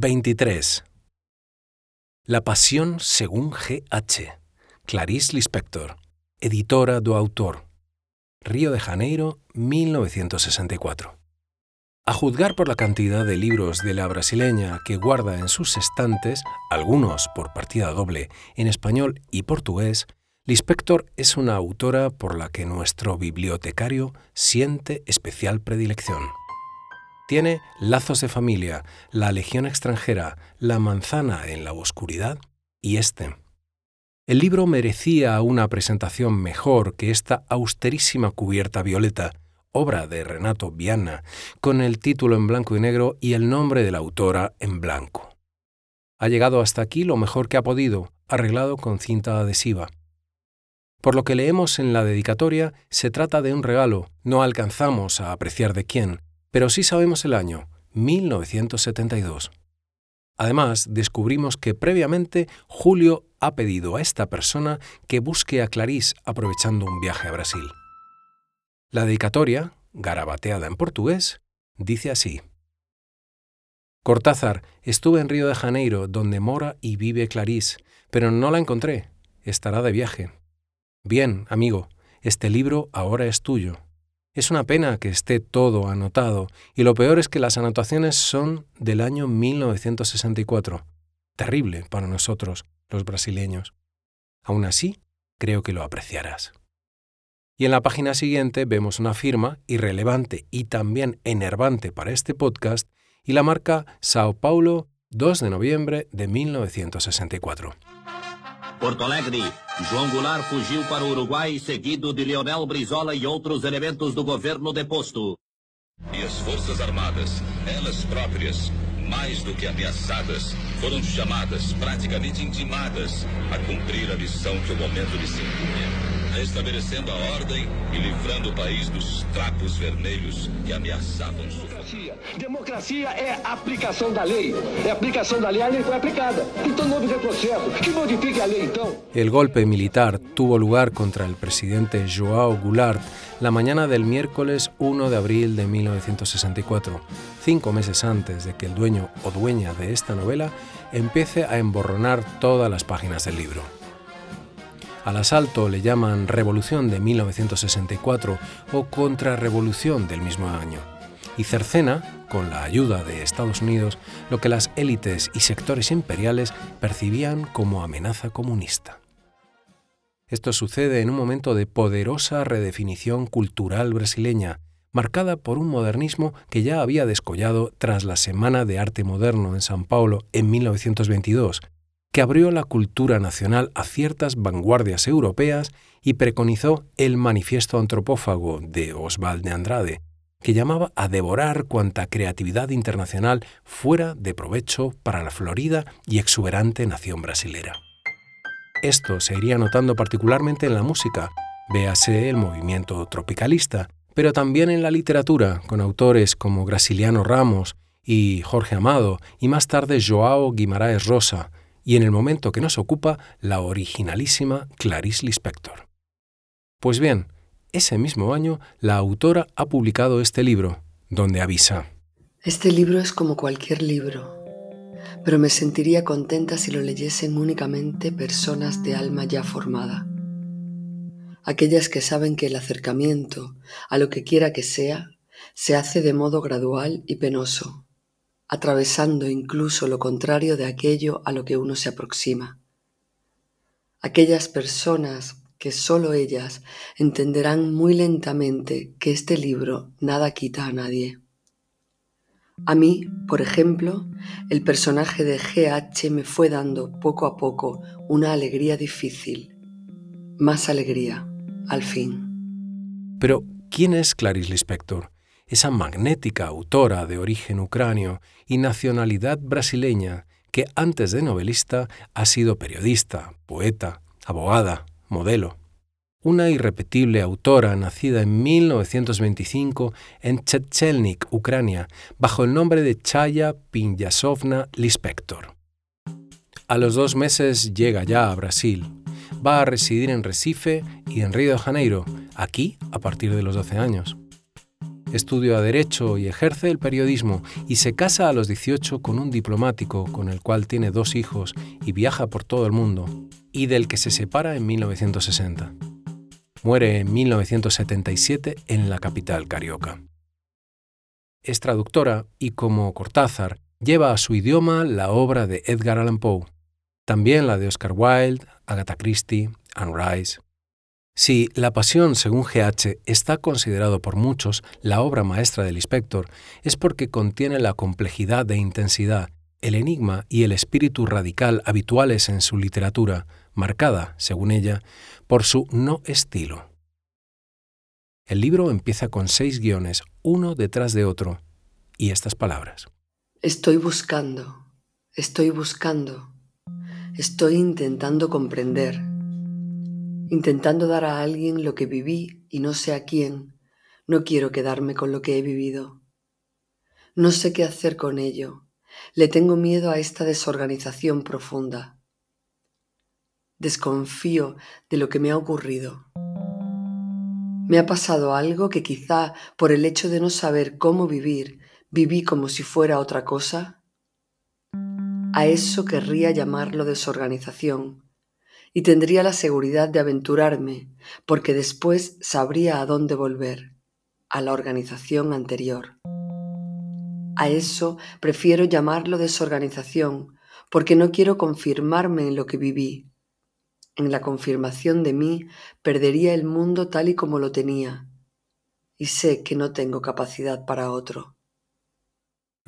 ...23... 0.00 0.82
La 2.24 2.40
pasión 2.40 3.00
según 3.00 3.50
G.H. 3.50 4.40
Clarice 4.86 5.34
Lispector, 5.34 5.96
editora 6.40 7.00
do 7.00 7.16
autor. 7.16 7.66
Río 8.40 8.70
de 8.70 8.80
Janeiro, 8.80 9.40
1964. 9.52 11.18
A 12.06 12.12
juzgar 12.14 12.54
por 12.54 12.66
la 12.68 12.76
cantidad 12.76 13.26
de 13.26 13.36
libros 13.36 13.80
de 13.82 13.92
la 13.92 14.06
brasileña 14.06 14.80
que 14.86 14.96
guarda 14.96 15.38
en 15.38 15.48
sus 15.48 15.76
estantes, 15.76 16.42
algunos 16.70 17.28
por 17.34 17.52
partida 17.52 17.90
doble 17.90 18.30
en 18.56 18.68
español 18.68 19.20
y 19.30 19.42
portugués, 19.42 20.06
Lispector 20.46 21.12
es 21.18 21.36
una 21.36 21.56
autora 21.56 22.08
por 22.08 22.38
la 22.38 22.48
que 22.48 22.64
nuestro 22.64 23.18
bibliotecario 23.18 24.14
siente 24.32 25.02
especial 25.04 25.60
predilección. 25.60 26.22
Tiene 27.30 27.62
Lazos 27.78 28.22
de 28.22 28.28
familia, 28.28 28.84
La 29.12 29.30
Legión 29.30 29.64
extranjera, 29.64 30.36
La 30.58 30.80
manzana 30.80 31.46
en 31.46 31.62
la 31.62 31.72
oscuridad 31.72 32.40
y 32.82 32.96
este. 32.96 33.36
El 34.26 34.40
libro 34.40 34.66
merecía 34.66 35.40
una 35.40 35.68
presentación 35.68 36.42
mejor 36.42 36.96
que 36.96 37.12
esta 37.12 37.44
austerísima 37.48 38.32
cubierta 38.32 38.82
violeta, 38.82 39.30
obra 39.70 40.08
de 40.08 40.24
Renato 40.24 40.72
Viana, 40.72 41.22
con 41.60 41.82
el 41.82 42.00
título 42.00 42.34
en 42.34 42.48
blanco 42.48 42.76
y 42.76 42.80
negro 42.80 43.16
y 43.20 43.34
el 43.34 43.48
nombre 43.48 43.84
de 43.84 43.92
la 43.92 43.98
autora 43.98 44.54
en 44.58 44.80
blanco. 44.80 45.36
Ha 46.18 46.26
llegado 46.26 46.60
hasta 46.60 46.82
aquí 46.82 47.04
lo 47.04 47.16
mejor 47.16 47.48
que 47.48 47.58
ha 47.58 47.62
podido, 47.62 48.12
arreglado 48.26 48.76
con 48.76 48.98
cinta 48.98 49.38
adhesiva. 49.38 49.88
Por 51.00 51.14
lo 51.14 51.22
que 51.22 51.36
leemos 51.36 51.78
en 51.78 51.92
la 51.92 52.02
dedicatoria, 52.02 52.74
se 52.88 53.12
trata 53.12 53.40
de 53.40 53.54
un 53.54 53.62
regalo, 53.62 54.10
no 54.24 54.42
alcanzamos 54.42 55.20
a 55.20 55.30
apreciar 55.30 55.74
de 55.74 55.84
quién, 55.84 56.20
pero 56.50 56.68
sí 56.68 56.82
sabemos 56.82 57.24
el 57.24 57.34
año, 57.34 57.68
1972. 57.92 59.50
Además, 60.36 60.86
descubrimos 60.88 61.56
que 61.56 61.74
previamente 61.74 62.48
Julio 62.66 63.26
ha 63.40 63.54
pedido 63.54 63.96
a 63.96 64.00
esta 64.00 64.30
persona 64.30 64.78
que 65.06 65.20
busque 65.20 65.62
a 65.62 65.68
Clarice 65.68 66.14
aprovechando 66.24 66.86
un 66.86 67.00
viaje 67.00 67.28
a 67.28 67.32
Brasil. 67.32 67.70
La 68.90 69.04
dedicatoria, 69.04 69.74
garabateada 69.92 70.66
en 70.66 70.76
portugués, 70.76 71.40
dice 71.76 72.10
así. 72.10 72.40
Cortázar, 74.02 74.62
estuve 74.82 75.20
en 75.20 75.28
Río 75.28 75.46
de 75.46 75.54
Janeiro, 75.54 76.08
donde 76.08 76.40
mora 76.40 76.76
y 76.80 76.96
vive 76.96 77.28
Clarice, 77.28 77.76
pero 78.10 78.30
no 78.30 78.50
la 78.50 78.58
encontré. 78.58 79.10
Estará 79.42 79.82
de 79.82 79.92
viaje. 79.92 80.30
Bien, 81.04 81.46
amigo, 81.50 81.88
este 82.22 82.48
libro 82.48 82.88
ahora 82.92 83.26
es 83.26 83.42
tuyo. 83.42 83.78
Es 84.32 84.52
una 84.52 84.62
pena 84.62 84.96
que 84.98 85.08
esté 85.08 85.40
todo 85.40 85.88
anotado, 85.88 86.46
y 86.76 86.84
lo 86.84 86.94
peor 86.94 87.18
es 87.18 87.28
que 87.28 87.40
las 87.40 87.58
anotaciones 87.58 88.14
son 88.14 88.64
del 88.78 89.00
año 89.00 89.26
1964. 89.26 90.86
Terrible 91.34 91.84
para 91.90 92.06
nosotros, 92.06 92.64
los 92.90 93.04
brasileños. 93.04 93.74
Aún 94.44 94.64
así, 94.64 95.00
creo 95.38 95.64
que 95.64 95.72
lo 95.72 95.82
apreciarás. 95.82 96.52
Y 97.56 97.64
en 97.64 97.72
la 97.72 97.80
página 97.80 98.14
siguiente 98.14 98.66
vemos 98.66 99.00
una 99.00 99.14
firma 99.14 99.58
irrelevante 99.66 100.46
y 100.50 100.64
también 100.64 101.18
enervante 101.24 101.90
para 101.90 102.12
este 102.12 102.32
podcast 102.32 102.88
y 103.24 103.32
la 103.32 103.42
marca 103.42 103.84
Sao 104.00 104.32
Paulo 104.32 104.88
2 105.10 105.40
de 105.40 105.50
noviembre 105.50 106.08
de 106.12 106.28
1964. 106.28 107.74
Porto 108.80 109.04
Alegre, 109.04 109.42
João 109.90 110.08
Goulart 110.08 110.42
fugiu 110.48 110.82
para 110.84 111.04
o 111.04 111.10
Uruguai 111.10 111.58
seguido 111.58 112.14
de 112.14 112.24
Leonel 112.24 112.64
Brizola 112.64 113.14
e 113.14 113.26
outros 113.26 113.64
elementos 113.64 114.14
do 114.14 114.24
governo 114.24 114.72
deposto. 114.72 115.36
E 116.14 116.22
as 116.22 116.38
Forças 116.38 116.80
Armadas, 116.80 117.42
elas 117.66 118.06
próprias, 118.06 118.72
mais 119.06 119.42
do 119.42 119.54
que 119.54 119.66
ameaçadas, 119.66 120.54
foram 120.80 121.02
chamadas, 121.02 121.74
praticamente 121.74 122.42
intimadas, 122.42 123.26
a 123.52 123.58
cumprir 123.66 124.10
a 124.10 124.16
missão 124.16 124.58
que 124.62 124.72
o 124.72 124.76
momento 124.76 125.14
lhes 125.18 125.34
impunha 125.34 126.19
restabelecendo 126.34 127.10
a 127.10 127.14
ordem 127.34 127.68
e 127.92 127.98
livrando 127.98 128.50
o 128.50 128.52
país 128.54 128.88
dos 128.88 129.24
trapos 129.32 129.76
vermelhos 129.76 130.50
que 130.64 130.72
ameaçavam 130.72 131.46
Democracia. 131.46 132.14
Democracia 132.38 133.08
é 133.10 133.40
aplicação 133.44 134.12
da 134.12 134.22
lei. 134.22 134.54
É 134.86 134.90
aplicação 134.90 135.40
da 135.40 135.50
lei, 135.50 135.62
a 135.62 135.68
lei 135.68 135.82
foi 135.82 135.96
aplicada. 135.96 136.46
Então 136.64 136.86
não 136.86 136.96
houve 136.96 137.06
retrocesso. 137.06 137.70
Que 137.82 137.90
modifique 137.90 138.40
a 138.40 138.46
lei 138.46 138.64
então. 138.64 138.96
El 139.14 139.30
golpe 139.30 139.64
militar 139.66 140.18
tuvo 140.18 140.56
lugar 140.56 140.90
contra 140.92 141.26
el 141.26 141.34
presidente 141.34 142.06
Joao 142.06 142.56
Goulart 142.56 143.00
la 143.40 143.50
mañana 143.50 143.86
del 143.86 144.04
miércoles 144.04 144.70
1 144.78 145.08
de 145.08 145.16
abril 145.16 145.56
de 145.56 145.66
1964, 145.66 147.00
cinco 147.42 147.72
meses 147.72 148.04
antes 148.04 148.44
de 148.44 148.54
que 148.54 148.66
el 148.66 148.74
dueño 148.74 149.08
o 149.24 149.30
dueña 149.30 149.72
de 149.72 149.92
esta 149.92 150.14
novela 150.14 150.50
empiece 150.92 151.44
a 151.44 151.58
emborronar 151.58 152.22
todas 152.38 152.70
las 152.70 152.84
páginas 152.84 153.24
del 153.24 153.36
libro. 153.36 153.79
Al 155.04 155.16
asalto 155.16 155.70
le 155.70 155.80
llaman 155.80 156.28
Revolución 156.28 156.90
de 156.90 157.00
1964 157.00 158.38
o 158.72 158.84
Contrarrevolución 158.84 160.06
del 160.08 160.20
mismo 160.20 160.48
año. 160.48 160.78
Y 161.38 161.44
cercena, 161.44 162.26
con 162.28 162.50
la 162.50 162.64
ayuda 162.64 163.02
de 163.02 163.22
Estados 163.22 163.62
Unidos, 163.62 163.96
lo 164.30 164.38
que 164.38 164.50
las 164.50 164.70
élites 164.76 165.30
y 165.32 165.40
sectores 165.40 165.90
imperiales 165.90 166.52
percibían 166.80 167.44
como 167.44 167.82
amenaza 167.82 168.28
comunista. 168.28 168.98
Esto 170.28 170.52
sucede 170.52 171.00
en 171.00 171.08
un 171.08 171.16
momento 171.16 171.54
de 171.54 171.66
poderosa 171.66 172.44
redefinición 172.44 173.26
cultural 173.26 173.94
brasileña, 173.94 174.60
marcada 174.92 175.36
por 175.36 175.56
un 175.56 175.68
modernismo 175.68 176.34
que 176.50 176.62
ya 176.62 176.82
había 176.82 177.06
descollado 177.06 177.72
tras 177.78 178.04
la 178.04 178.16
Semana 178.16 178.66
de 178.66 178.78
Arte 178.78 179.02
Moderno 179.02 179.54
en 179.54 179.62
San 179.62 179.84
Paulo 179.84 180.26
en 180.32 180.50
1922 180.50 181.62
que 182.12 182.22
abrió 182.22 182.50
la 182.50 182.64
cultura 182.64 183.20
nacional 183.20 183.70
a 183.74 183.84
ciertas 183.84 184.36
vanguardias 184.36 185.06
europeas 185.06 185.72
y 186.02 186.14
preconizó 186.14 186.84
el 186.96 187.16
Manifiesto 187.16 187.78
Antropófago 187.78 188.60
de 188.60 188.94
Oswald 188.94 189.44
de 189.44 189.52
Andrade, 189.52 190.00
que 190.42 190.54
llamaba 190.54 190.92
a 190.96 191.08
devorar 191.08 191.64
cuanta 191.64 192.06
creatividad 192.06 192.70
internacional 192.70 193.44
fuera 193.62 194.14
de 194.14 194.34
provecho 194.34 194.94
para 195.02 195.22
la 195.22 195.30
florida 195.30 195.84
y 196.06 196.18
exuberante 196.18 196.86
nación 196.86 197.22
brasilera. 197.22 197.74
Esto 198.82 199.20
se 199.20 199.36
iría 199.36 199.58
notando 199.58 199.94
particularmente 199.94 200.66
en 200.66 200.74
la 200.74 200.82
música, 200.82 201.30
véase 201.72 202.30
el 202.30 202.38
movimiento 202.38 203.06
tropicalista, 203.06 203.88
pero 204.14 204.32
también 204.32 204.70
en 204.70 204.82
la 204.82 204.90
literatura, 204.90 205.60
con 205.66 205.80
autores 205.80 206.34
como 206.34 206.64
Graciliano 206.64 207.22
Ramos 207.22 207.76
y 208.02 208.40
Jorge 208.42 208.74
Amado, 208.74 209.18
y 209.38 209.48
más 209.48 209.66
tarde 209.66 210.00
Joao 210.04 210.52
Guimarães 210.52 211.06
Rosa, 211.06 211.50
y 211.84 211.96
en 211.96 212.02
el 212.02 212.10
momento 212.10 212.52
que 212.52 212.60
nos 212.60 212.78
ocupa 212.78 213.18
la 213.40 213.60
originalísima 213.60 214.68
Clarice 214.78 215.26
Lispector. 215.26 215.88
Pues 216.80 216.98
bien, 217.00 217.26
ese 217.72 217.98
mismo 217.98 218.34
año 218.34 218.60
la 218.80 218.96
autora 218.96 219.46
ha 219.54 219.66
publicado 219.66 220.20
este 220.20 220.42
libro, 220.42 220.82
donde 221.08 221.40
avisa. 221.40 221.86
Este 222.42 222.72
libro 222.72 222.98
es 222.98 223.12
como 223.12 223.36
cualquier 223.36 223.82
libro, 223.82 224.42
pero 225.24 225.38
me 225.38 225.50
sentiría 225.50 226.04
contenta 226.04 226.56
si 226.56 226.70
lo 226.70 226.80
leyesen 226.80 227.36
únicamente 227.36 228.12
personas 228.12 228.82
de 228.82 228.94
alma 228.94 229.24
ya 229.24 229.42
formada. 229.42 230.06
Aquellas 231.44 231.88
que 231.88 232.00
saben 232.00 232.36
que 232.36 232.46
el 232.46 232.56
acercamiento 232.56 233.56
a 233.88 233.98
lo 233.98 234.08
que 234.08 234.24
quiera 234.24 234.52
que 234.52 234.62
sea 234.62 235.10
se 235.54 235.76
hace 235.76 236.02
de 236.02 236.12
modo 236.12 236.40
gradual 236.40 237.02
y 237.06 237.16
penoso, 237.16 237.86
atravesando 238.50 239.30
incluso 239.30 239.86
lo 239.86 240.00
contrario 240.00 240.56
de 240.56 240.66
aquello 240.66 241.22
a 241.24 241.30
lo 241.30 241.44
que 241.44 241.56
uno 241.56 241.76
se 241.76 241.88
aproxima. 241.88 242.58
Aquellas 244.00 244.48
personas 244.48 245.44
que 245.56 245.70
sólo 245.70 246.14
ellas 246.14 246.62
entenderán 246.98 247.72
muy 247.72 247.94
lentamente 247.94 248.92
que 248.98 249.12
este 249.12 249.38
libro 249.38 249.92
nada 250.00 250.32
quita 250.32 250.66
a 250.66 250.72
nadie. 250.72 251.20
A 252.66 252.74
mí, 252.74 253.06
por 253.28 253.40
ejemplo, 253.40 254.08
el 254.50 254.62
personaje 254.62 255.22
de 255.22 255.38
GH 255.38 256.10
me 256.10 256.24
fue 256.24 256.48
dando 256.48 256.98
poco 256.98 257.26
a 257.26 257.36
poco 257.36 257.82
una 258.08 258.32
alegría 258.32 258.76
difícil, 258.76 259.54
más 260.38 260.68
alegría, 260.68 261.24
al 261.68 261.84
fin. 261.84 263.16
Pero, 263.20 263.44
¿quién 263.70 263.94
es 263.94 264.16
Clarice 264.16 264.50
Lispector? 264.50 265.12
Esa 265.50 265.70
magnética 265.70 266.46
autora 266.46 267.06
de 267.06 267.18
origen 267.18 267.58
ucranio 267.58 268.22
y 268.46 268.58
nacionalidad 268.58 269.38
brasileña 269.38 270.26
que 270.52 270.64
antes 270.76 271.10
de 271.10 271.22
novelista 271.22 271.88
ha 272.14 272.24
sido 272.24 272.56
periodista, 272.56 273.34
poeta, 273.46 274.00
abogada, 274.24 274.86
modelo. 275.08 275.56
Una 276.22 276.50
irrepetible 276.50 277.20
autora 277.20 277.74
nacida 277.76 278.22
en 278.22 278.42
1925 278.42 279.92
en 280.20 280.44
Chechelnik, 280.44 281.26
Ucrania, 281.30 281.88
bajo 282.18 282.44
el 282.44 282.54
nombre 282.54 282.82
de 282.82 282.96
Chaya 283.00 283.54
Pinyasovna 283.70 284.68
Lispector. 284.74 285.56
A 286.68 286.78
los 286.78 286.94
dos 286.94 287.16
meses 287.16 287.74
llega 287.74 288.04
ya 288.04 288.30
a 288.30 288.34
Brasil. 288.36 288.86
Va 289.44 289.62
a 289.62 289.64
residir 289.64 290.10
en 290.10 290.22
Recife 290.22 290.84
y 291.08 291.22
en 291.22 291.32
Río 291.32 291.52
de 291.52 291.58
Janeiro, 291.58 292.04
aquí 292.36 292.78
a 292.92 292.98
partir 293.00 293.34
de 293.34 293.42
los 293.42 293.54
12 293.56 293.78
años. 293.78 294.19
Estudia 295.12 295.60
Derecho 295.60 296.18
y 296.18 296.28
ejerce 296.28 296.70
el 296.70 296.78
periodismo 296.78 297.42
y 297.66 297.76
se 297.76 297.94
casa 297.94 298.28
a 298.28 298.32
los 298.32 298.46
18 298.46 299.00
con 299.00 299.18
un 299.18 299.30
diplomático 299.30 300.04
con 300.04 300.28
el 300.28 300.40
cual 300.40 300.68
tiene 300.68 300.92
dos 300.92 301.16
hijos 301.16 301.54
y 301.84 301.92
viaja 301.92 302.28
por 302.28 302.44
todo 302.44 302.64
el 302.66 302.72
mundo, 302.72 303.06
y 303.52 303.66
del 303.66 303.88
que 303.88 303.96
se 303.96 304.10
separa 304.10 304.56
en 304.56 304.66
1960. 304.66 305.74
Muere 306.62 306.98
en 306.98 307.12
1977 307.12 308.56
en 308.68 308.88
la 308.88 308.98
capital 308.98 309.48
carioca. 309.48 310.00
Es 311.42 311.58
traductora 311.58 312.26
y 312.38 312.50
como 312.50 312.92
Cortázar 312.94 313.58
lleva 313.80 314.12
a 314.12 314.18
su 314.18 314.34
idioma 314.34 314.84
la 314.84 315.10
obra 315.10 315.46
de 315.46 315.62
Edgar 315.66 315.98
Allan 315.98 316.18
Poe, 316.18 316.44
también 317.04 317.46
la 317.46 317.58
de 317.58 317.66
Oscar 317.66 317.92
Wilde, 317.96 318.46
Agatha 318.66 318.94
Christie, 318.94 319.50
Anne 319.74 319.92
Rice. 319.96 320.38
Si 321.22 321.50
La 321.52 321.70
Pasión, 321.74 322.14
según 322.14 322.44
GH, 322.44 322.96
está 323.04 323.36
considerado 323.36 324.00
por 324.00 324.16
muchos 324.16 324.62
la 324.80 325.02
obra 325.02 325.22
maestra 325.22 325.64
del 325.64 325.76
inspector, 325.76 326.30
es 326.62 326.78
porque 326.78 327.10
contiene 327.10 327.58
la 327.58 327.74
complejidad 327.74 328.46
de 328.46 328.56
intensidad, 328.56 329.28
el 329.60 329.74
enigma 329.74 330.24
y 330.30 330.44
el 330.44 330.52
espíritu 330.52 331.04
radical 331.04 331.60
habituales 331.66 332.30
en 332.30 332.40
su 332.40 332.56
literatura, 332.56 333.26
marcada, 333.52 334.14
según 334.16 334.50
ella, 334.50 334.82
por 335.26 335.44
su 335.44 335.66
no 335.70 336.00
estilo. 336.06 336.70
El 338.24 338.40
libro 338.40 338.70
empieza 338.70 339.08
con 339.08 339.28
seis 339.28 339.60
guiones, 339.60 340.02
uno 340.22 340.54
detrás 340.54 340.94
de 340.94 341.04
otro, 341.04 341.42
y 341.98 342.12
estas 342.12 342.34
palabras. 342.34 342.86
Estoy 343.42 343.76
buscando, 343.76 344.64
estoy 345.12 345.50
buscando, 345.50 346.32
estoy 347.14 347.56
intentando 347.56 348.30
comprender 348.30 349.09
intentando 350.30 350.86
dar 350.86 351.04
a 351.04 351.20
alguien 351.20 351.64
lo 351.64 351.74
que 351.74 351.86
viví 351.86 352.46
y 352.48 352.60
no 352.60 352.72
sé 352.72 352.94
a 352.94 353.04
quién, 353.04 353.58
no 354.06 354.22
quiero 354.22 354.52
quedarme 354.52 354.94
con 354.94 355.10
lo 355.10 355.22
que 355.22 355.36
he 355.36 355.42
vivido. 355.42 356.00
No 357.16 357.32
sé 357.32 357.52
qué 357.52 357.64
hacer 357.64 357.96
con 357.96 358.20
ello. 358.20 358.64
Le 359.14 359.26
tengo 359.26 359.56
miedo 359.56 359.90
a 359.90 359.98
esta 359.98 360.24
desorganización 360.24 361.24
profunda. 361.24 361.98
Desconfío 363.58 364.56
de 364.88 364.96
lo 364.98 365.08
que 365.08 365.18
me 365.18 365.32
ha 365.32 365.36
ocurrido. 365.36 366.06
Me 367.68 367.78
ha 367.78 367.86
pasado 367.86 368.34
algo 368.34 368.68
que 368.68 368.84
quizá 368.84 369.34
por 369.56 369.72
el 369.72 369.84
hecho 369.84 370.08
de 370.08 370.20
no 370.20 370.30
saber 370.30 370.78
cómo 370.78 371.08
vivir, 371.08 371.58
viví 371.90 372.22
como 372.22 372.48
si 372.48 372.62
fuera 372.62 373.00
otra 373.00 373.24
cosa. 373.24 373.82
A 375.32 375.46
eso 375.46 375.84
querría 375.84 376.30
llamarlo 376.30 376.84
desorganización 376.84 378.09
y 378.72 378.82
tendría 378.82 379.22
la 379.22 379.32
seguridad 379.32 379.88
de 379.88 380.00
aventurarme, 380.00 380.88
porque 381.26 381.54
después 381.54 382.16
sabría 382.20 382.80
a 382.80 382.86
dónde 382.86 383.14
volver, 383.14 383.74
a 384.28 384.40
la 384.40 384.52
organización 384.52 385.32
anterior. 385.32 385.98
A 387.36 387.48
eso 387.48 387.98
prefiero 388.20 388.64
llamarlo 388.64 389.18
desorganización, 389.18 390.36
porque 390.70 390.94
no 390.94 391.10
quiero 391.10 391.36
confirmarme 391.36 392.28
en 392.28 392.36
lo 392.36 392.46
que 392.46 392.56
viví. 392.56 393.10
En 393.96 394.10
la 394.10 394.20
confirmación 394.20 395.02
de 395.02 395.12
mí 395.14 395.46
perdería 395.82 396.32
el 396.32 396.44
mundo 396.44 396.88
tal 396.88 397.08
y 397.08 397.14
como 397.14 397.38
lo 397.38 397.50
tenía, 397.50 398.06
y 398.96 399.06
sé 399.06 399.42
que 399.42 399.56
no 399.56 399.72
tengo 399.72 400.00
capacidad 400.00 400.64
para 400.64 400.92
otro. 400.92 401.34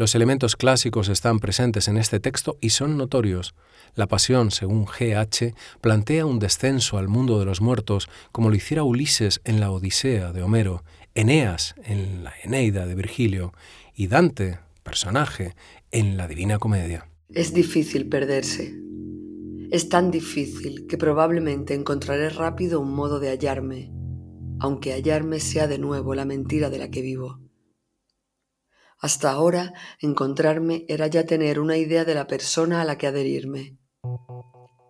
Los 0.02 0.16
elementos 0.16 0.56
clásicos 0.56 1.08
están 1.08 1.38
presentes 1.38 1.86
en 1.86 1.96
este 1.96 2.18
texto 2.18 2.58
y 2.60 2.70
son 2.70 2.96
notorios. 2.96 3.54
La 3.94 4.08
pasión, 4.08 4.50
según 4.50 4.84
G.H., 4.84 5.54
plantea 5.80 6.26
un 6.26 6.40
descenso 6.40 6.98
al 6.98 7.06
mundo 7.06 7.38
de 7.38 7.44
los 7.44 7.60
muertos 7.60 8.08
como 8.32 8.50
lo 8.50 8.56
hiciera 8.56 8.82
Ulises 8.82 9.40
en 9.44 9.60
la 9.60 9.70
Odisea 9.70 10.32
de 10.32 10.42
Homero, 10.42 10.82
Eneas 11.14 11.76
en 11.84 12.24
la 12.24 12.32
Eneida 12.42 12.84
de 12.84 12.96
Virgilio 12.96 13.52
y 13.94 14.08
Dante, 14.08 14.58
personaje, 14.82 15.54
en 15.92 16.16
la 16.16 16.26
Divina 16.26 16.58
Comedia. 16.58 17.08
Es 17.32 17.54
difícil 17.54 18.08
perderse. 18.08 18.74
Es 19.70 19.88
tan 19.88 20.10
difícil 20.10 20.88
que 20.88 20.98
probablemente 20.98 21.74
encontraré 21.74 22.28
rápido 22.28 22.80
un 22.80 22.92
modo 22.92 23.20
de 23.20 23.28
hallarme, 23.28 23.92
aunque 24.58 24.94
hallarme 24.94 25.38
sea 25.38 25.68
de 25.68 25.78
nuevo 25.78 26.16
la 26.16 26.24
mentira 26.24 26.70
de 26.70 26.78
la 26.78 26.90
que 26.90 27.02
vivo. 27.02 27.41
Hasta 29.02 29.32
ahora, 29.32 29.74
encontrarme 29.98 30.84
era 30.88 31.08
ya 31.08 31.26
tener 31.26 31.58
una 31.58 31.76
idea 31.76 32.04
de 32.04 32.14
la 32.14 32.28
persona 32.28 32.80
a 32.80 32.84
la 32.84 32.98
que 32.98 33.08
adherirme. 33.08 33.76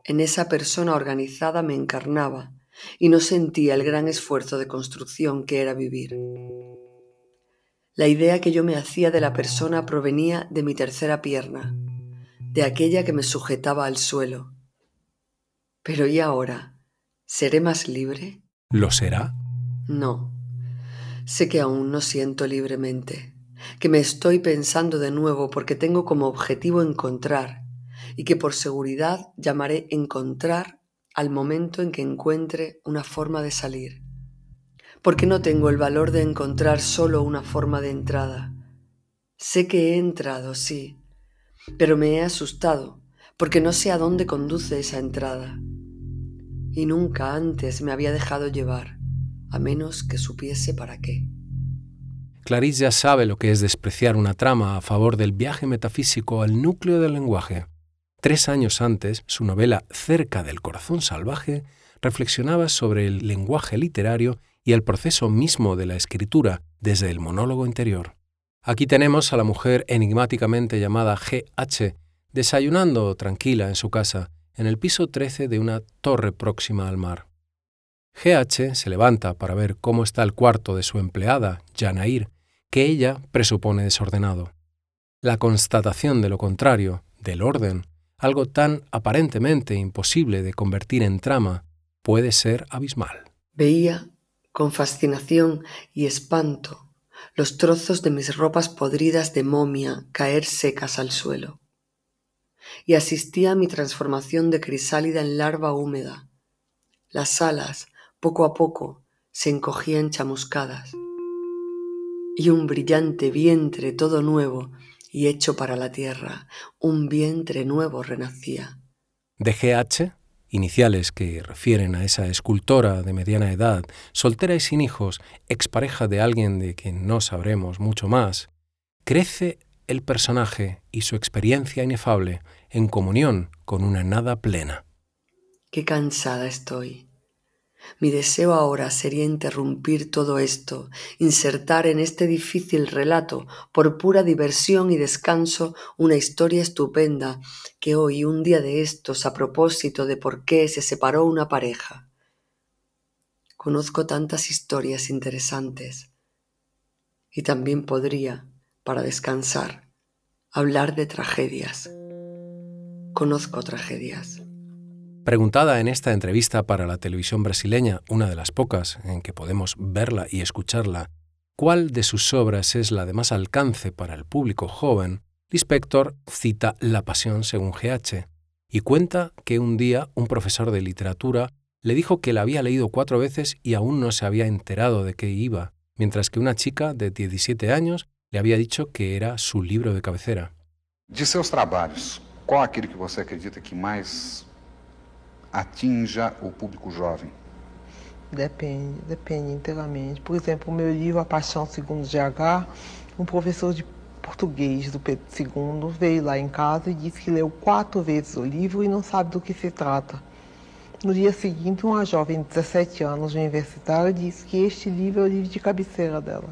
En 0.04 0.20
esa 0.20 0.50
persona 0.50 0.94
organizada 0.94 1.62
me 1.62 1.74
encarnaba 1.74 2.52
y 2.98 3.08
no 3.08 3.20
sentía 3.20 3.74
el 3.74 3.84
gran 3.84 4.08
esfuerzo 4.08 4.58
de 4.58 4.68
construcción 4.68 5.46
que 5.46 5.62
era 5.62 5.72
vivir. 5.72 6.14
La 7.94 8.06
idea 8.06 8.42
que 8.42 8.52
yo 8.52 8.64
me 8.64 8.76
hacía 8.76 9.10
de 9.10 9.22
la 9.22 9.32
persona 9.32 9.86
provenía 9.86 10.46
de 10.50 10.62
mi 10.62 10.74
tercera 10.74 11.22
pierna, 11.22 11.74
de 12.38 12.64
aquella 12.64 13.06
que 13.06 13.14
me 13.14 13.22
sujetaba 13.22 13.86
al 13.86 13.96
suelo. 13.96 14.54
Pero 15.82 16.06
¿y 16.06 16.20
ahora? 16.20 16.78
¿Seré 17.24 17.62
más 17.62 17.88
libre? 17.88 18.42
¿Lo 18.68 18.90
será? 18.90 19.32
No. 19.88 20.34
Sé 21.24 21.48
que 21.48 21.60
aún 21.60 21.90
no 21.90 22.02
siento 22.02 22.46
libremente 22.46 23.31
que 23.78 23.88
me 23.88 23.98
estoy 23.98 24.38
pensando 24.38 24.98
de 24.98 25.10
nuevo 25.10 25.50
porque 25.50 25.74
tengo 25.74 26.04
como 26.04 26.26
objetivo 26.26 26.82
encontrar 26.82 27.62
y 28.16 28.24
que 28.24 28.36
por 28.36 28.54
seguridad 28.54 29.32
llamaré 29.36 29.86
encontrar 29.90 30.80
al 31.14 31.30
momento 31.30 31.82
en 31.82 31.92
que 31.92 32.02
encuentre 32.02 32.80
una 32.84 33.04
forma 33.04 33.42
de 33.42 33.50
salir. 33.50 34.02
Porque 35.02 35.26
no 35.26 35.42
tengo 35.42 35.68
el 35.68 35.76
valor 35.76 36.10
de 36.10 36.22
encontrar 36.22 36.80
solo 36.80 37.22
una 37.22 37.42
forma 37.42 37.80
de 37.80 37.90
entrada. 37.90 38.54
Sé 39.36 39.66
que 39.66 39.92
he 39.94 39.98
entrado, 39.98 40.54
sí, 40.54 40.96
pero 41.78 41.96
me 41.96 42.16
he 42.16 42.22
asustado 42.22 43.00
porque 43.36 43.60
no 43.60 43.72
sé 43.72 43.90
a 43.90 43.98
dónde 43.98 44.26
conduce 44.26 44.78
esa 44.78 44.98
entrada. 44.98 45.58
Y 46.72 46.86
nunca 46.86 47.34
antes 47.34 47.82
me 47.82 47.92
había 47.92 48.12
dejado 48.12 48.48
llevar, 48.48 48.98
a 49.50 49.58
menos 49.58 50.04
que 50.04 50.16
supiese 50.16 50.74
para 50.74 51.00
qué. 51.00 51.26
Clarice 52.52 52.82
ya 52.82 52.90
sabe 52.90 53.24
lo 53.24 53.38
que 53.38 53.50
es 53.50 53.62
despreciar 53.62 54.14
una 54.14 54.34
trama 54.34 54.76
a 54.76 54.82
favor 54.82 55.16
del 55.16 55.32
viaje 55.32 55.66
metafísico 55.66 56.42
al 56.42 56.60
núcleo 56.60 57.00
del 57.00 57.14
lenguaje. 57.14 57.64
Tres 58.20 58.46
años 58.50 58.82
antes, 58.82 59.22
su 59.26 59.46
novela 59.46 59.84
Cerca 59.88 60.42
del 60.42 60.60
corazón 60.60 61.00
salvaje 61.00 61.64
reflexionaba 62.02 62.68
sobre 62.68 63.06
el 63.06 63.26
lenguaje 63.26 63.78
literario 63.78 64.36
y 64.64 64.72
el 64.72 64.82
proceso 64.82 65.30
mismo 65.30 65.76
de 65.76 65.86
la 65.86 65.96
escritura 65.96 66.60
desde 66.78 67.08
el 67.08 67.20
monólogo 67.20 67.64
interior. 67.64 68.16
Aquí 68.62 68.86
tenemos 68.86 69.32
a 69.32 69.38
la 69.38 69.44
mujer 69.44 69.86
enigmáticamente 69.88 70.78
llamada 70.78 71.16
GH 71.16 71.94
desayunando 72.32 73.14
tranquila 73.14 73.68
en 73.68 73.76
su 73.76 73.88
casa, 73.88 74.30
en 74.56 74.66
el 74.66 74.78
piso 74.78 75.06
13 75.06 75.48
de 75.48 75.58
una 75.58 75.80
torre 76.02 76.32
próxima 76.32 76.86
al 76.86 76.98
mar. 76.98 77.28
GH 78.14 78.74
se 78.74 78.90
levanta 78.90 79.32
para 79.32 79.54
ver 79.54 79.78
cómo 79.78 80.02
está 80.02 80.22
el 80.22 80.34
cuarto 80.34 80.76
de 80.76 80.82
su 80.82 80.98
empleada, 80.98 81.62
Janair, 81.74 82.28
que 82.72 82.86
ella 82.86 83.20
presupone 83.32 83.84
desordenado. 83.84 84.54
La 85.20 85.36
constatación 85.36 86.22
de 86.22 86.30
lo 86.30 86.38
contrario, 86.38 87.04
del 87.20 87.42
orden, 87.42 87.86
algo 88.16 88.46
tan 88.46 88.84
aparentemente 88.90 89.74
imposible 89.74 90.42
de 90.42 90.54
convertir 90.54 91.02
en 91.02 91.20
trama, 91.20 91.66
puede 92.00 92.32
ser 92.32 92.66
abismal. 92.70 93.30
Veía, 93.52 94.08
con 94.52 94.72
fascinación 94.72 95.66
y 95.92 96.06
espanto, 96.06 96.88
los 97.34 97.58
trozos 97.58 98.00
de 98.00 98.10
mis 98.10 98.34
ropas 98.38 98.70
podridas 98.70 99.34
de 99.34 99.42
momia 99.44 100.06
caer 100.10 100.46
secas 100.46 100.98
al 100.98 101.10
suelo. 101.10 101.60
Y 102.86 102.94
asistía 102.94 103.50
a 103.50 103.54
mi 103.54 103.66
transformación 103.66 104.50
de 104.50 104.62
crisálida 104.62 105.20
en 105.20 105.36
larva 105.36 105.74
húmeda. 105.74 106.30
Las 107.10 107.42
alas, 107.42 107.88
poco 108.18 108.46
a 108.46 108.54
poco 108.54 109.04
se 109.30 109.50
encogían 109.50 110.08
chamuscadas 110.08 110.94
y 112.36 112.50
un 112.50 112.66
brillante 112.66 113.30
vientre 113.30 113.92
todo 113.92 114.22
nuevo 114.22 114.72
y 115.10 115.26
hecho 115.26 115.56
para 115.56 115.76
la 115.76 115.92
tierra, 115.92 116.48
un 116.78 117.08
vientre 117.08 117.64
nuevo 117.64 118.02
renacía. 118.02 118.78
De 119.38 119.52
GH, 119.52 120.14
iniciales 120.48 121.12
que 121.12 121.42
refieren 121.42 121.94
a 121.94 122.04
esa 122.04 122.26
escultora 122.26 123.02
de 123.02 123.12
mediana 123.12 123.52
edad, 123.52 123.84
soltera 124.12 124.54
y 124.54 124.60
sin 124.60 124.80
hijos, 124.80 125.20
expareja 125.48 126.08
de 126.08 126.20
alguien 126.20 126.58
de 126.58 126.74
quien 126.74 127.06
no 127.06 127.20
sabremos 127.20 127.80
mucho 127.80 128.08
más, 128.08 128.48
crece 129.04 129.58
el 129.86 130.02
personaje 130.02 130.82
y 130.90 131.02
su 131.02 131.16
experiencia 131.16 131.82
inefable 131.82 132.40
en 132.70 132.88
comunión 132.88 133.50
con 133.64 133.84
una 133.84 134.04
nada 134.04 134.40
plena. 134.40 134.84
Qué 135.70 135.84
cansada 135.84 136.46
estoy. 136.46 137.08
Mi 137.98 138.10
deseo 138.10 138.52
ahora 138.52 138.90
sería 138.90 139.24
interrumpir 139.24 140.10
todo 140.10 140.38
esto, 140.38 140.90
insertar 141.18 141.86
en 141.86 141.98
este 141.98 142.26
difícil 142.26 142.86
relato, 142.86 143.46
por 143.72 143.98
pura 143.98 144.22
diversión 144.22 144.90
y 144.90 144.96
descanso, 144.96 145.74
una 145.96 146.16
historia 146.16 146.62
estupenda 146.62 147.40
que 147.80 147.94
hoy, 147.94 148.24
un 148.24 148.42
día 148.42 148.60
de 148.60 148.82
estos, 148.82 149.26
a 149.26 149.34
propósito 149.34 150.06
de 150.06 150.16
por 150.16 150.44
qué 150.44 150.68
se 150.68 150.82
separó 150.82 151.24
una 151.24 151.48
pareja. 151.48 152.08
Conozco 153.56 154.06
tantas 154.06 154.50
historias 154.50 155.08
interesantes 155.08 156.10
y 157.30 157.42
también 157.42 157.86
podría, 157.86 158.46
para 158.82 159.02
descansar, 159.02 159.88
hablar 160.50 160.94
de 160.96 161.06
tragedias. 161.06 161.88
Conozco 163.14 163.62
tragedias. 163.62 164.41
Preguntada 165.24 165.78
en 165.78 165.86
esta 165.86 166.12
entrevista 166.12 166.64
para 166.64 166.84
la 166.84 166.98
televisión 166.98 167.44
brasileña, 167.44 168.00
una 168.08 168.28
de 168.28 168.34
las 168.34 168.50
pocas 168.50 168.98
en 169.04 169.22
que 169.22 169.32
podemos 169.32 169.76
verla 169.78 170.26
y 170.28 170.40
escucharla, 170.40 171.10
cuál 171.54 171.92
de 171.92 172.02
sus 172.02 172.34
obras 172.34 172.74
es 172.74 172.90
la 172.90 173.06
de 173.06 173.12
más 173.12 173.30
alcance 173.30 173.92
para 173.92 174.14
el 174.14 174.24
público 174.24 174.66
joven, 174.66 175.22
Lispector 175.48 176.16
cita 176.28 176.74
La 176.80 177.02
Pasión 177.02 177.44
según 177.44 177.70
GH 177.70 178.26
y 178.68 178.80
cuenta 178.80 179.32
que 179.44 179.60
un 179.60 179.76
día 179.76 180.08
un 180.14 180.26
profesor 180.26 180.72
de 180.72 180.80
literatura 180.80 181.52
le 181.82 181.94
dijo 181.94 182.20
que 182.20 182.32
la 182.32 182.40
había 182.40 182.62
leído 182.62 182.88
cuatro 182.88 183.20
veces 183.20 183.58
y 183.62 183.74
aún 183.74 184.00
no 184.00 184.10
se 184.10 184.26
había 184.26 184.46
enterado 184.46 185.04
de 185.04 185.14
qué 185.14 185.30
iba, 185.30 185.72
mientras 185.96 186.30
que 186.30 186.40
una 186.40 186.56
chica 186.56 186.94
de 186.94 187.12
17 187.12 187.72
años 187.72 188.08
le 188.32 188.40
había 188.40 188.56
dicho 188.56 188.90
que 188.90 189.14
era 189.14 189.38
su 189.38 189.62
libro 189.62 189.94
de 189.94 190.02
cabecera. 190.02 190.52
De 191.06 191.24
seus 191.26 191.48
trabalhos, 191.48 192.20
qual 192.44 192.64
aquele 192.64 192.88
que 192.88 192.96
você 192.96 193.20
acredita 193.20 193.60
que 193.60 193.74
mais 193.76 194.46
atinja 195.52 196.34
o 196.40 196.50
público 196.50 196.90
jovem? 196.90 197.30
Depende, 198.32 198.98
depende 199.06 199.52
inteiramente. 199.52 200.20
Por 200.20 200.34
exemplo, 200.34 200.72
o 200.72 200.76
meu 200.76 200.90
livro 200.90 201.20
A 201.20 201.24
Paixão 201.24 201.66
Segundo 201.66 202.06
GH, 202.06 202.66
um 203.18 203.24
professor 203.24 203.74
de 203.74 203.84
português 204.22 204.90
do 204.90 204.98
Pedro 204.98 205.24
II 205.38 205.90
veio 205.98 206.24
lá 206.24 206.38
em 206.38 206.48
casa 206.48 206.90
e 206.90 206.94
disse 206.94 207.20
que 207.20 207.30
leu 207.30 207.50
quatro 207.50 208.00
vezes 208.00 208.36
o 208.36 208.44
livro 208.44 208.82
e 208.82 208.88
não 208.88 209.02
sabe 209.02 209.30
do 209.30 209.40
que 209.40 209.52
se 209.52 209.70
trata. 209.70 210.22
No 211.04 211.12
dia 211.12 211.32
seguinte, 211.32 211.84
uma 211.84 212.04
jovem 212.04 212.42
de 212.42 212.48
17 212.48 213.02
anos, 213.02 213.34
universitária, 213.34 214.12
disse 214.12 214.44
que 214.46 214.64
este 214.64 214.88
livro 214.88 215.22
é 215.22 215.24
o 215.24 215.26
livro 215.26 215.50
de 215.50 215.58
cabeceira 215.58 216.20
dela. 216.20 216.48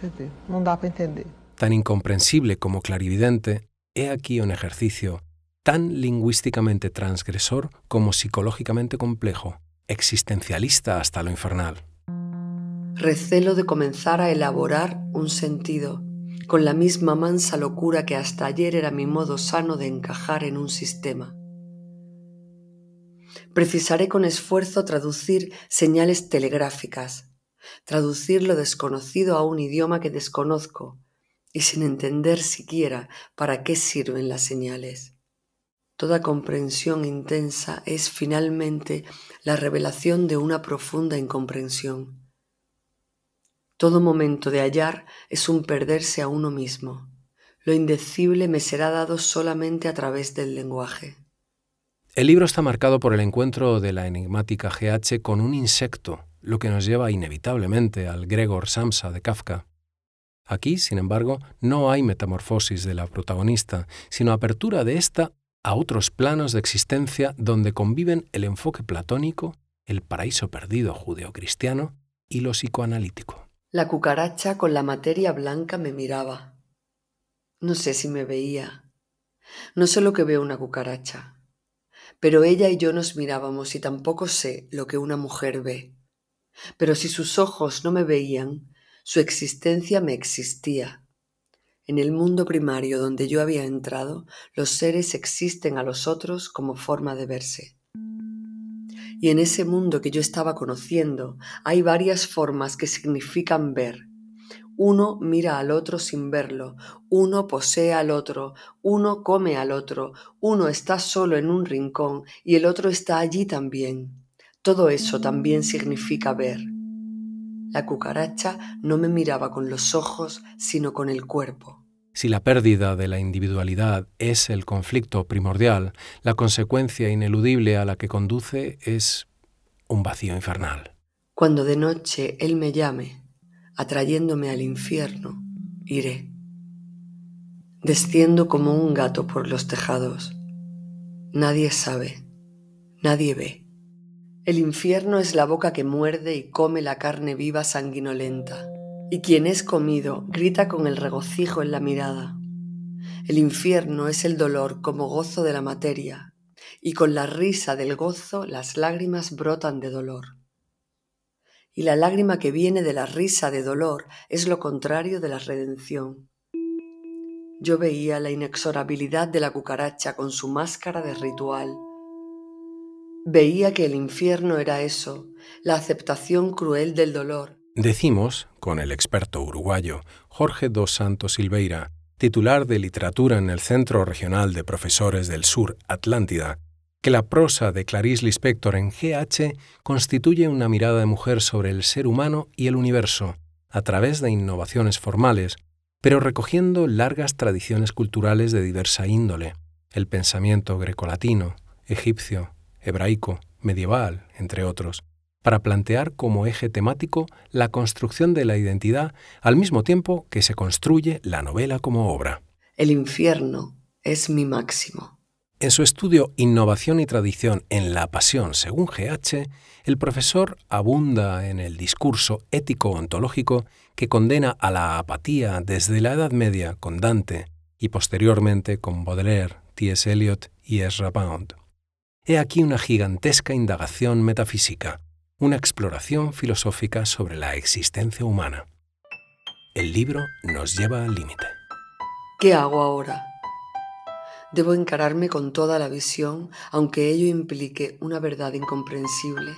Quer 0.00 0.10
dizer, 0.10 0.30
não 0.48 0.62
dá 0.62 0.76
para 0.76 0.88
entender. 0.88 1.26
Tan 1.56 1.74
incomprensível 1.74 2.56
como 2.58 2.80
clarividente, 2.80 3.60
é 3.96 4.10
aqui 4.10 4.40
um 4.40 4.50
exercício 4.50 5.20
tan 5.64 6.02
lingüísticamente 6.02 6.90
transgresor 6.90 7.70
como 7.88 8.12
psicológicamente 8.12 8.98
complejo, 8.98 9.62
existencialista 9.88 11.00
hasta 11.00 11.22
lo 11.22 11.30
infernal. 11.30 11.86
Recelo 12.94 13.54
de 13.54 13.64
comenzar 13.64 14.20
a 14.20 14.30
elaborar 14.30 15.00
un 15.14 15.30
sentido, 15.30 16.02
con 16.46 16.66
la 16.66 16.74
misma 16.74 17.14
mansa 17.14 17.56
locura 17.56 18.04
que 18.04 18.14
hasta 18.14 18.44
ayer 18.44 18.76
era 18.76 18.90
mi 18.90 19.06
modo 19.06 19.38
sano 19.38 19.78
de 19.78 19.86
encajar 19.86 20.44
en 20.44 20.58
un 20.58 20.68
sistema. 20.68 21.34
Precisaré 23.54 24.06
con 24.06 24.26
esfuerzo 24.26 24.84
traducir 24.84 25.54
señales 25.70 26.28
telegráficas, 26.28 27.30
traducir 27.86 28.42
lo 28.42 28.54
desconocido 28.54 29.38
a 29.38 29.46
un 29.46 29.58
idioma 29.60 30.00
que 30.00 30.10
desconozco 30.10 31.00
y 31.54 31.62
sin 31.62 31.82
entender 31.82 32.42
siquiera 32.42 33.08
para 33.34 33.62
qué 33.62 33.76
sirven 33.76 34.28
las 34.28 34.42
señales. 34.42 35.13
Toda 35.96 36.22
comprensión 36.22 37.04
intensa 37.04 37.82
es 37.86 38.10
finalmente 38.10 39.04
la 39.44 39.54
revelación 39.54 40.26
de 40.26 40.36
una 40.36 40.60
profunda 40.60 41.16
incomprensión. 41.16 42.32
Todo 43.76 44.00
momento 44.00 44.50
de 44.50 44.60
hallar 44.60 45.06
es 45.28 45.48
un 45.48 45.62
perderse 45.62 46.20
a 46.22 46.28
uno 46.28 46.50
mismo. 46.50 47.08
Lo 47.64 47.72
indecible 47.72 48.48
me 48.48 48.58
será 48.58 48.90
dado 48.90 49.18
solamente 49.18 49.86
a 49.86 49.94
través 49.94 50.34
del 50.34 50.54
lenguaje. 50.56 51.16
El 52.14 52.26
libro 52.26 52.44
está 52.44 52.60
marcado 52.60 52.98
por 53.00 53.14
el 53.14 53.20
encuentro 53.20 53.80
de 53.80 53.92
la 53.92 54.06
enigmática 54.06 54.70
GH 54.70 55.22
con 55.22 55.40
un 55.40 55.54
insecto, 55.54 56.26
lo 56.40 56.58
que 56.58 56.70
nos 56.70 56.84
lleva 56.84 57.10
inevitablemente 57.10 58.08
al 58.08 58.26
Gregor 58.26 58.68
Samsa 58.68 59.10
de 59.10 59.20
Kafka. 59.20 59.66
Aquí, 60.44 60.78
sin 60.78 60.98
embargo, 60.98 61.40
no 61.60 61.90
hay 61.90 62.02
metamorfosis 62.02 62.84
de 62.84 62.94
la 62.94 63.06
protagonista, 63.06 63.86
sino 64.10 64.32
apertura 64.32 64.84
de 64.84 64.96
ésta 64.96 65.32
a 65.64 65.74
otros 65.74 66.10
planos 66.10 66.52
de 66.52 66.58
existencia 66.58 67.34
donde 67.38 67.72
conviven 67.72 68.28
el 68.32 68.44
enfoque 68.44 68.82
platónico, 68.82 69.56
el 69.86 70.02
paraíso 70.02 70.48
perdido 70.48 70.92
judeocristiano 70.92 71.96
y 72.28 72.40
lo 72.40 72.50
psicoanalítico. 72.50 73.48
La 73.70 73.88
cucaracha 73.88 74.58
con 74.58 74.74
la 74.74 74.82
materia 74.82 75.32
blanca 75.32 75.78
me 75.78 75.92
miraba. 75.92 76.54
No 77.60 77.74
sé 77.74 77.94
si 77.94 78.08
me 78.08 78.26
veía. 78.26 78.92
No 79.74 79.86
sé 79.86 80.02
lo 80.02 80.12
que 80.12 80.22
ve 80.22 80.38
una 80.38 80.58
cucaracha. 80.58 81.40
Pero 82.20 82.44
ella 82.44 82.68
y 82.68 82.76
yo 82.76 82.92
nos 82.92 83.16
mirábamos 83.16 83.74
y 83.74 83.80
tampoco 83.80 84.28
sé 84.28 84.68
lo 84.70 84.86
que 84.86 84.98
una 84.98 85.16
mujer 85.16 85.62
ve. 85.62 85.96
Pero 86.76 86.94
si 86.94 87.08
sus 87.08 87.38
ojos 87.38 87.84
no 87.84 87.90
me 87.90 88.04
veían, 88.04 88.70
su 89.02 89.18
existencia 89.18 90.02
me 90.02 90.12
existía 90.12 91.03
en 91.86 91.98
el 91.98 92.12
mundo 92.12 92.44
primario 92.44 92.98
donde 92.98 93.28
yo 93.28 93.42
había 93.42 93.64
entrado, 93.64 94.26
los 94.54 94.70
seres 94.70 95.14
existen 95.14 95.76
a 95.76 95.82
los 95.82 96.06
otros 96.06 96.48
como 96.48 96.76
forma 96.76 97.14
de 97.14 97.26
verse. 97.26 97.76
Y 99.20 99.28
en 99.30 99.38
ese 99.38 99.64
mundo 99.64 100.00
que 100.00 100.10
yo 100.10 100.20
estaba 100.20 100.54
conociendo 100.54 101.38
hay 101.64 101.82
varias 101.82 102.26
formas 102.26 102.76
que 102.76 102.86
significan 102.86 103.74
ver. 103.74 104.08
Uno 104.76 105.18
mira 105.20 105.58
al 105.58 105.70
otro 105.70 105.98
sin 105.98 106.30
verlo, 106.30 106.76
uno 107.08 107.46
posee 107.46 107.92
al 107.92 108.10
otro, 108.10 108.54
uno 108.82 109.22
come 109.22 109.56
al 109.56 109.70
otro, 109.70 110.12
uno 110.40 110.68
está 110.68 110.98
solo 110.98 111.36
en 111.36 111.48
un 111.48 111.64
rincón 111.64 112.24
y 112.42 112.56
el 112.56 112.66
otro 112.66 112.90
está 112.90 113.18
allí 113.18 113.46
también. 113.46 114.10
Todo 114.62 114.88
eso 114.88 115.20
también 115.20 115.62
significa 115.62 116.34
ver. 116.34 116.73
La 117.74 117.86
cucaracha 117.86 118.78
no 118.82 118.98
me 118.98 119.08
miraba 119.08 119.50
con 119.50 119.68
los 119.68 119.96
ojos, 119.96 120.44
sino 120.58 120.92
con 120.92 121.08
el 121.08 121.26
cuerpo. 121.26 121.84
Si 122.12 122.28
la 122.28 122.38
pérdida 122.38 122.94
de 122.94 123.08
la 123.08 123.18
individualidad 123.18 124.06
es 124.18 124.48
el 124.48 124.64
conflicto 124.64 125.26
primordial, 125.26 125.92
la 126.22 126.34
consecuencia 126.34 127.08
ineludible 127.08 127.76
a 127.76 127.84
la 127.84 127.96
que 127.96 128.06
conduce 128.06 128.78
es 128.82 129.26
un 129.88 130.04
vacío 130.04 130.36
infernal. 130.36 130.94
Cuando 131.34 131.64
de 131.64 131.76
noche 131.76 132.36
Él 132.38 132.54
me 132.54 132.70
llame, 132.70 133.24
atrayéndome 133.76 134.50
al 134.50 134.62
infierno, 134.62 135.42
iré. 135.84 136.30
Desciendo 137.82 138.46
como 138.46 138.72
un 138.72 138.94
gato 138.94 139.26
por 139.26 139.48
los 139.48 139.66
tejados. 139.66 140.32
Nadie 141.32 141.72
sabe, 141.72 142.24
nadie 143.02 143.34
ve. 143.34 143.63
El 144.46 144.58
infierno 144.58 145.18
es 145.18 145.34
la 145.34 145.46
boca 145.46 145.72
que 145.72 145.84
muerde 145.84 146.34
y 146.34 146.50
come 146.50 146.82
la 146.82 146.98
carne 146.98 147.34
viva 147.34 147.64
sanguinolenta, 147.64 148.68
y 149.10 149.22
quien 149.22 149.46
es 149.46 149.62
comido 149.62 150.26
grita 150.28 150.68
con 150.68 150.86
el 150.86 150.98
regocijo 150.98 151.62
en 151.62 151.70
la 151.70 151.80
mirada. 151.80 152.36
El 153.26 153.38
infierno 153.38 154.06
es 154.06 154.26
el 154.26 154.36
dolor 154.36 154.82
como 154.82 155.08
gozo 155.08 155.44
de 155.44 155.54
la 155.54 155.62
materia, 155.62 156.34
y 156.82 156.92
con 156.92 157.14
la 157.14 157.24
risa 157.24 157.74
del 157.74 157.96
gozo 157.96 158.44
las 158.44 158.76
lágrimas 158.76 159.34
brotan 159.34 159.80
de 159.80 159.88
dolor. 159.88 160.36
Y 161.72 161.84
la 161.84 161.96
lágrima 161.96 162.38
que 162.38 162.50
viene 162.50 162.82
de 162.82 162.92
la 162.92 163.06
risa 163.06 163.50
de 163.50 163.62
dolor 163.62 164.08
es 164.28 164.46
lo 164.46 164.58
contrario 164.58 165.20
de 165.20 165.28
la 165.30 165.38
redención. 165.38 166.28
Yo 167.62 167.78
veía 167.78 168.20
la 168.20 168.30
inexorabilidad 168.30 169.26
de 169.26 169.40
la 169.40 169.52
cucaracha 169.52 170.14
con 170.14 170.30
su 170.30 170.48
máscara 170.48 171.00
de 171.00 171.14
ritual, 171.14 171.74
Veía 173.26 173.72
que 173.72 173.86
el 173.86 173.94
infierno 173.94 174.58
era 174.58 174.82
eso, 174.82 175.26
la 175.62 175.76
aceptación 175.76 176.52
cruel 176.52 176.94
del 176.94 177.14
dolor. 177.14 177.58
Decimos, 177.74 178.48
con 178.60 178.78
el 178.78 178.92
experto 178.92 179.40
uruguayo 179.40 180.02
Jorge 180.28 180.68
dos 180.68 180.90
Santos 180.90 181.34
Silveira, 181.34 181.90
titular 182.18 182.66
de 182.66 182.78
literatura 182.78 183.38
en 183.38 183.48
el 183.48 183.60
Centro 183.60 184.04
Regional 184.04 184.52
de 184.52 184.62
Profesores 184.62 185.26
del 185.26 185.44
Sur 185.44 185.78
Atlántida, 185.88 186.58
que 187.00 187.10
la 187.10 187.22
prosa 187.22 187.72
de 187.72 187.86
Clarice 187.86 188.26
Lispector 188.26 188.76
en 188.76 188.90
GH 188.90 189.56
constituye 189.82 190.46
una 190.48 190.68
mirada 190.68 191.00
de 191.00 191.06
mujer 191.06 191.40
sobre 191.40 191.70
el 191.70 191.82
ser 191.82 192.06
humano 192.06 192.48
y 192.56 192.66
el 192.66 192.76
universo, 192.76 193.36
a 193.70 193.80
través 193.80 194.20
de 194.20 194.30
innovaciones 194.30 194.98
formales, 194.98 195.56
pero 196.02 196.20
recogiendo 196.20 196.86
largas 196.86 197.36
tradiciones 197.36 197.92
culturales 197.92 198.52
de 198.52 198.60
diversa 198.60 199.06
índole, 199.06 199.54
el 199.92 200.06
pensamiento 200.08 200.78
grecolatino, 200.78 201.56
egipcio, 201.86 202.54
hebraico, 202.84 203.40
medieval, 203.60 204.26
entre 204.38 204.64
otros, 204.64 205.02
para 205.42 205.62
plantear 205.62 206.12
como 206.12 206.46
eje 206.46 206.68
temático 206.68 207.26
la 207.50 207.68
construcción 207.68 208.32
de 208.32 208.44
la 208.44 208.56
identidad 208.56 209.14
al 209.42 209.56
mismo 209.56 209.82
tiempo 209.82 210.26
que 210.30 210.42
se 210.42 210.54
construye 210.54 211.20
la 211.22 211.42
novela 211.42 211.78
como 211.78 212.12
obra. 212.12 212.42
El 212.76 212.90
infierno 212.90 213.76
es 214.02 214.30
mi 214.30 214.44
máximo. 214.44 215.20
En 215.60 215.70
su 215.70 215.82
estudio 215.82 216.32
Innovación 216.36 216.98
y 216.98 217.06
Tradición 217.06 217.64
en 217.70 217.94
la 217.94 218.10
Pasión 218.10 218.54
según 218.54 218.86
GH, 218.86 219.48
el 219.84 219.98
profesor 219.98 220.56
abunda 220.68 221.48
en 221.48 221.60
el 221.60 221.76
discurso 221.76 222.42
ético-ontológico 222.50 223.64
que 223.94 224.08
condena 224.08 224.50
a 224.50 224.70
la 224.70 224.98
apatía 224.98 225.60
desde 225.64 226.00
la 226.00 226.12
Edad 226.12 226.32
Media 226.32 226.74
con 226.74 226.98
Dante 226.98 227.46
y 227.78 227.90
posteriormente 227.90 228.78
con 228.78 229.04
Baudelaire, 229.04 229.56
T.S. 229.74 230.10
Eliot 230.10 230.50
y 230.62 230.80
Ezra 230.80 231.12
Pound. 231.12 231.54
He 232.26 232.38
aquí 232.38 232.62
una 232.62 232.78
gigantesca 232.78 233.52
indagación 233.52 234.22
metafísica, 234.22 235.02
una 235.38 235.56
exploración 235.56 236.32
filosófica 236.32 237.04
sobre 237.04 237.36
la 237.36 237.54
existencia 237.54 238.24
humana. 238.24 238.66
El 239.74 239.92
libro 239.92 240.24
nos 240.42 240.74
lleva 240.74 241.04
al 241.04 241.14
límite. 241.14 241.44
¿Qué 242.40 242.54
hago 242.54 242.80
ahora? 242.80 243.26
Debo 244.52 244.72
encararme 244.72 245.28
con 245.28 245.52
toda 245.52 245.78
la 245.78 245.88
visión, 245.88 246.48
aunque 246.70 247.10
ello 247.10 247.26
implique 247.26 247.98
una 248.00 248.20
verdad 248.20 248.54
incomprensible. 248.54 249.52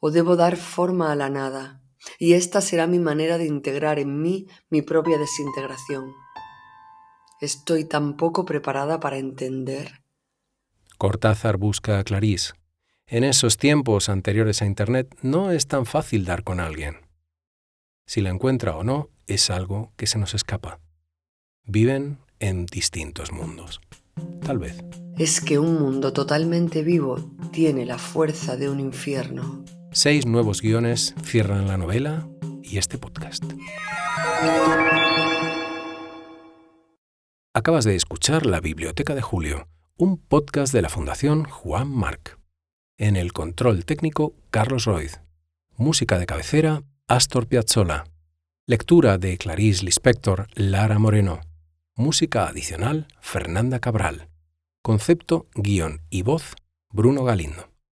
O 0.00 0.10
debo 0.10 0.34
dar 0.34 0.56
forma 0.56 1.12
a 1.12 1.14
la 1.14 1.28
nada, 1.28 1.82
y 2.18 2.32
esta 2.32 2.62
será 2.62 2.86
mi 2.86 3.00
manera 3.00 3.36
de 3.36 3.44
integrar 3.44 3.98
en 3.98 4.22
mí 4.22 4.46
mi 4.70 4.80
propia 4.80 5.18
desintegración. 5.18 6.10
Estoy 7.42 7.84
tan 7.84 8.16
poco 8.16 8.46
preparada 8.46 8.98
para 8.98 9.18
entender. 9.18 10.07
Cortázar 10.98 11.58
busca 11.58 12.00
a 12.00 12.02
Clarís. 12.02 12.54
En 13.06 13.22
esos 13.22 13.56
tiempos 13.56 14.08
anteriores 14.08 14.62
a 14.62 14.66
Internet 14.66 15.16
no 15.22 15.52
es 15.52 15.68
tan 15.68 15.86
fácil 15.86 16.24
dar 16.24 16.42
con 16.42 16.58
alguien. 16.58 16.96
Si 18.04 18.20
la 18.20 18.30
encuentra 18.30 18.76
o 18.76 18.82
no, 18.82 19.08
es 19.28 19.48
algo 19.48 19.92
que 19.96 20.08
se 20.08 20.18
nos 20.18 20.34
escapa. 20.34 20.80
Viven 21.64 22.18
en 22.40 22.66
distintos 22.66 23.30
mundos. 23.30 23.80
Tal 24.44 24.58
vez. 24.58 24.82
Es 25.16 25.40
que 25.40 25.60
un 25.60 25.78
mundo 25.78 26.12
totalmente 26.12 26.82
vivo 26.82 27.30
tiene 27.52 27.86
la 27.86 27.98
fuerza 27.98 28.56
de 28.56 28.68
un 28.68 28.80
infierno. 28.80 29.64
Seis 29.92 30.26
nuevos 30.26 30.60
guiones 30.60 31.14
cierran 31.22 31.68
la 31.68 31.76
novela 31.76 32.28
y 32.64 32.78
este 32.78 32.98
podcast. 32.98 33.44
Acabas 37.54 37.84
de 37.84 37.94
escuchar 37.94 38.46
La 38.46 38.60
Biblioteca 38.60 39.14
de 39.14 39.22
Julio, 39.22 39.68
un 40.00 40.16
podcast 40.16 40.72
de 40.72 40.80
la 40.80 40.88
Fundación 40.88 41.42
Juan 41.42 41.90
Marc. 41.90 42.38
En 42.98 43.16
el 43.16 43.32
control 43.32 43.84
técnico, 43.84 44.32
Carlos 44.50 44.84
Roiz. 44.84 45.20
Música 45.76 46.20
de 46.20 46.26
cabecera, 46.26 46.84
Astor 47.08 47.48
Piazzolla. 47.48 48.04
Lectura 48.64 49.18
de 49.18 49.36
Clarice 49.38 49.84
Lispector, 49.84 50.46
Lara 50.54 51.00
Moreno. 51.00 51.40
Música 51.96 52.46
adicional, 52.46 53.08
Fernanda 53.20 53.80
Cabral. 53.80 54.28
Concepto, 54.82 55.48
guion 55.56 56.00
y 56.10 56.22
voz, 56.22 56.54
Bruno 56.90 57.24
Galindo. 57.24 57.67